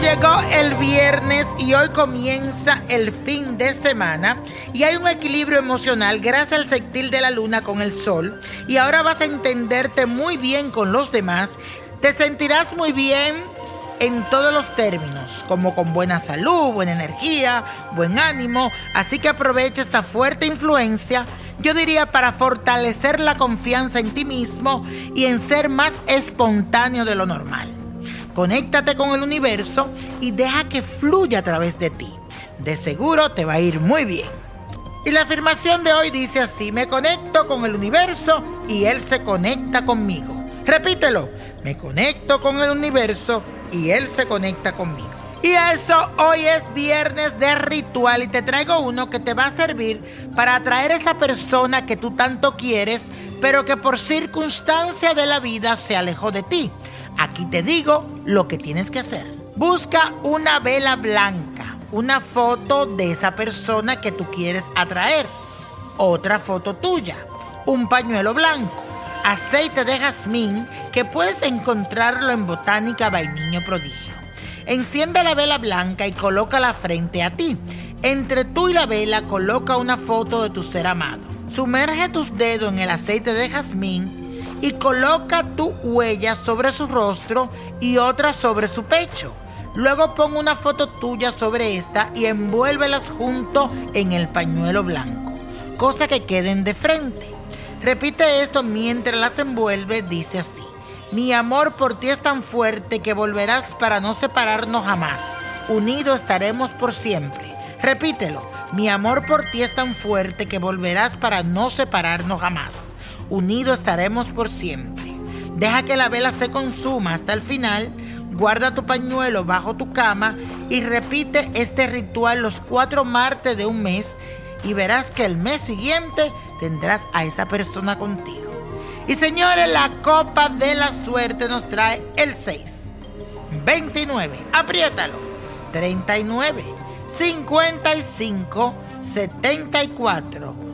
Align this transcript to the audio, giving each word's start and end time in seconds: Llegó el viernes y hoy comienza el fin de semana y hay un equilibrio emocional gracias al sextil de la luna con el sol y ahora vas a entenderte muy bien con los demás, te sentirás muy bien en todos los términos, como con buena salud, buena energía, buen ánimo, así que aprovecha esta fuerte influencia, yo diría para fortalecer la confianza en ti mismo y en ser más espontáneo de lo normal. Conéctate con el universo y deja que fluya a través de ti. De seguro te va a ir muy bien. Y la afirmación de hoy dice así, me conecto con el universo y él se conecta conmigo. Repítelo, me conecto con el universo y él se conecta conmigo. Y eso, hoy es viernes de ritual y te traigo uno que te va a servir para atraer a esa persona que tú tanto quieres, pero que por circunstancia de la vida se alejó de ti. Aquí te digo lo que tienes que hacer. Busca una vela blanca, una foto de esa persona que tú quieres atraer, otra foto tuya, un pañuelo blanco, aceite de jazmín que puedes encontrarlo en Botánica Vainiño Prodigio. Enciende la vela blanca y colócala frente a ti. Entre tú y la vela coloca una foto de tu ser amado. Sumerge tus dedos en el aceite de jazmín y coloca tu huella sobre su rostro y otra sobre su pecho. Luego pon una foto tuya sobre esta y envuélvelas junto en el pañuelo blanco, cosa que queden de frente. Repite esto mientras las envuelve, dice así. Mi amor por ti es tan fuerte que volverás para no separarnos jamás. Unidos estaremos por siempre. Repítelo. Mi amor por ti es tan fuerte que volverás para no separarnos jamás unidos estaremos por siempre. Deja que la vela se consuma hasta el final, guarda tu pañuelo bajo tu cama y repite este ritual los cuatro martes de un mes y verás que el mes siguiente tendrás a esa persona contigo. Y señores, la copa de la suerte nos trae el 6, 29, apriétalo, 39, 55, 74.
Llegó 0.00 0.40
el 0.52 0.74
viernes 0.74 1.46
y 1.58 1.74
hoy 1.74 1.88
comienza 1.88 2.82
el 2.88 3.10
fin 3.10 3.56
de 3.58 3.74
semana 3.74 4.36
y 4.72 4.82
hay 4.82 4.96
un 4.96 5.08
equilibrio 5.08 5.58
emocional 5.58 6.20
gracias 6.20 6.60
al 6.60 6.68
sextil 6.68 7.10
de 7.10 7.20
la 7.20 7.30
luna 7.30 7.62
con 7.62 7.80
el 7.80 7.94
sol 7.94 8.40
y 8.68 8.76
ahora 8.76 9.02
vas 9.02 9.20
a 9.20 9.24
entenderte 9.24 10.06
muy 10.06 10.36
bien 10.36 10.70
con 10.70 10.92
los 10.92 11.10
demás, 11.10 11.50
te 12.00 12.12
sentirás 12.12 12.76
muy 12.76 12.92
bien 12.92 13.36
en 14.00 14.22
todos 14.30 14.52
los 14.52 14.74
términos, 14.76 15.44
como 15.48 15.74
con 15.74 15.92
buena 15.92 16.20
salud, 16.20 16.72
buena 16.72 16.92
energía, 16.92 17.64
buen 17.92 18.18
ánimo, 18.18 18.70
así 18.94 19.18
que 19.18 19.28
aprovecha 19.28 19.82
esta 19.82 20.02
fuerte 20.02 20.46
influencia, 20.46 21.24
yo 21.60 21.72
diría 21.74 22.10
para 22.10 22.32
fortalecer 22.32 23.20
la 23.20 23.36
confianza 23.36 24.00
en 24.00 24.10
ti 24.10 24.24
mismo 24.24 24.86
y 25.14 25.26
en 25.26 25.40
ser 25.48 25.68
más 25.68 25.92
espontáneo 26.06 27.04
de 27.04 27.14
lo 27.14 27.26
normal. 27.26 27.83
Conéctate 28.34 28.96
con 28.96 29.10
el 29.10 29.22
universo 29.22 29.88
y 30.20 30.32
deja 30.32 30.68
que 30.68 30.82
fluya 30.82 31.38
a 31.38 31.42
través 31.42 31.78
de 31.78 31.90
ti. 31.90 32.12
De 32.58 32.76
seguro 32.76 33.30
te 33.32 33.44
va 33.44 33.54
a 33.54 33.60
ir 33.60 33.80
muy 33.80 34.04
bien. 34.04 34.28
Y 35.04 35.10
la 35.10 35.22
afirmación 35.22 35.84
de 35.84 35.92
hoy 35.92 36.10
dice 36.10 36.40
así, 36.40 36.72
me 36.72 36.88
conecto 36.88 37.46
con 37.46 37.64
el 37.64 37.74
universo 37.74 38.42
y 38.68 38.84
él 38.84 39.00
se 39.00 39.22
conecta 39.22 39.84
conmigo. 39.84 40.34
Repítelo, 40.64 41.28
me 41.62 41.76
conecto 41.76 42.40
con 42.40 42.60
el 42.60 42.70
universo 42.70 43.42
y 43.70 43.90
él 43.90 44.08
se 44.08 44.26
conecta 44.26 44.72
conmigo. 44.72 45.10
Y 45.42 45.52
eso, 45.52 45.94
hoy 46.16 46.46
es 46.46 46.72
viernes 46.72 47.38
de 47.38 47.54
ritual 47.54 48.22
y 48.22 48.28
te 48.28 48.40
traigo 48.40 48.78
uno 48.78 49.10
que 49.10 49.20
te 49.20 49.34
va 49.34 49.46
a 49.46 49.50
servir 49.50 50.30
para 50.34 50.56
atraer 50.56 50.92
a 50.92 50.96
esa 50.96 51.18
persona 51.18 51.84
que 51.84 51.98
tú 51.98 52.12
tanto 52.12 52.56
quieres, 52.56 53.10
pero 53.42 53.66
que 53.66 53.76
por 53.76 53.98
circunstancia 53.98 55.12
de 55.12 55.26
la 55.26 55.40
vida 55.40 55.76
se 55.76 55.96
alejó 55.96 56.32
de 56.32 56.44
ti. 56.44 56.70
Aquí 57.18 57.46
te 57.46 57.62
digo 57.62 58.04
lo 58.24 58.48
que 58.48 58.58
tienes 58.58 58.90
que 58.90 59.00
hacer. 59.00 59.26
Busca 59.56 60.12
una 60.22 60.58
vela 60.58 60.96
blanca, 60.96 61.76
una 61.92 62.20
foto 62.20 62.86
de 62.86 63.12
esa 63.12 63.36
persona 63.36 64.00
que 64.00 64.10
tú 64.10 64.24
quieres 64.24 64.64
atraer, 64.74 65.26
otra 65.96 66.40
foto 66.40 66.74
tuya, 66.74 67.24
un 67.66 67.88
pañuelo 67.88 68.34
blanco, 68.34 68.82
aceite 69.24 69.84
de 69.84 69.98
jazmín 69.98 70.66
que 70.92 71.04
puedes 71.04 71.40
encontrarlo 71.42 72.32
en 72.32 72.46
Botánica 72.46 73.10
Vainiño 73.10 73.64
Prodigio. 73.64 74.14
Enciende 74.66 75.22
la 75.22 75.34
vela 75.34 75.58
blanca 75.58 76.06
y 76.06 76.12
colócala 76.12 76.72
frente 76.72 77.22
a 77.22 77.30
ti. 77.30 77.56
Entre 78.02 78.44
tú 78.44 78.70
y 78.70 78.72
la 78.72 78.86
vela 78.86 79.22
coloca 79.22 79.76
una 79.76 79.96
foto 79.96 80.42
de 80.42 80.50
tu 80.50 80.62
ser 80.62 80.86
amado. 80.86 81.22
Sumerge 81.48 82.08
tus 82.08 82.34
dedos 82.34 82.72
en 82.72 82.80
el 82.80 82.90
aceite 82.90 83.34
de 83.34 83.48
jazmín 83.48 84.23
y 84.64 84.72
coloca 84.72 85.44
tu 85.56 85.74
huella 85.82 86.34
sobre 86.34 86.72
su 86.72 86.86
rostro 86.86 87.50
y 87.80 87.98
otra 87.98 88.32
sobre 88.32 88.66
su 88.66 88.84
pecho. 88.84 89.30
Luego 89.74 90.14
pon 90.14 90.38
una 90.38 90.56
foto 90.56 90.88
tuya 90.88 91.32
sobre 91.32 91.76
esta 91.76 92.08
y 92.14 92.24
envuélvelas 92.24 93.10
junto 93.10 93.70
en 93.92 94.12
el 94.12 94.26
pañuelo 94.26 94.82
blanco, 94.82 95.34
cosa 95.76 96.08
que 96.08 96.24
queden 96.24 96.64
de 96.64 96.72
frente. 96.72 97.30
Repite 97.82 98.40
esto 98.40 98.62
mientras 98.62 99.18
las 99.18 99.38
envuelve, 99.38 100.00
dice 100.00 100.38
así. 100.38 100.64
Mi 101.12 101.34
amor 101.34 101.72
por 101.72 102.00
ti 102.00 102.08
es 102.08 102.22
tan 102.22 102.42
fuerte 102.42 103.00
que 103.00 103.12
volverás 103.12 103.66
para 103.78 104.00
no 104.00 104.14
separarnos 104.14 104.86
jamás. 104.86 105.20
Unidos 105.68 106.22
estaremos 106.22 106.70
por 106.70 106.94
siempre. 106.94 107.54
Repítelo. 107.82 108.40
Mi 108.72 108.88
amor 108.88 109.26
por 109.26 109.50
ti 109.50 109.62
es 109.62 109.74
tan 109.74 109.94
fuerte 109.94 110.46
que 110.46 110.58
volverás 110.58 111.18
para 111.18 111.42
no 111.42 111.68
separarnos 111.68 112.40
jamás 112.40 112.83
unidos 113.30 113.78
estaremos 113.78 114.28
por 114.30 114.48
siempre. 114.48 115.12
Deja 115.56 115.82
que 115.84 115.96
la 115.96 116.08
vela 116.08 116.32
se 116.32 116.50
consuma 116.50 117.14
hasta 117.14 117.32
el 117.32 117.40
final, 117.40 117.90
guarda 118.32 118.74
tu 118.74 118.84
pañuelo 118.84 119.44
bajo 119.44 119.74
tu 119.74 119.92
cama 119.92 120.34
y 120.68 120.80
repite 120.80 121.50
este 121.54 121.86
ritual 121.86 122.42
los 122.42 122.60
cuatro 122.60 123.04
martes 123.04 123.56
de 123.56 123.66
un 123.66 123.82
mes 123.82 124.06
y 124.64 124.72
verás 124.72 125.10
que 125.10 125.24
el 125.24 125.36
mes 125.36 125.60
siguiente 125.60 126.32
tendrás 126.60 127.02
a 127.12 127.24
esa 127.24 127.46
persona 127.46 127.98
contigo. 127.98 128.52
Y 129.06 129.14
señores, 129.14 129.70
la 129.70 129.90
copa 130.02 130.48
de 130.48 130.74
la 130.74 130.92
suerte 131.04 131.48
nos 131.48 131.68
trae 131.68 132.02
el 132.16 132.34
6, 132.34 132.60
29, 133.64 134.36
apriétalo, 134.52 135.14
39, 135.72 136.64
55, 137.08 138.74
74. 139.02 140.73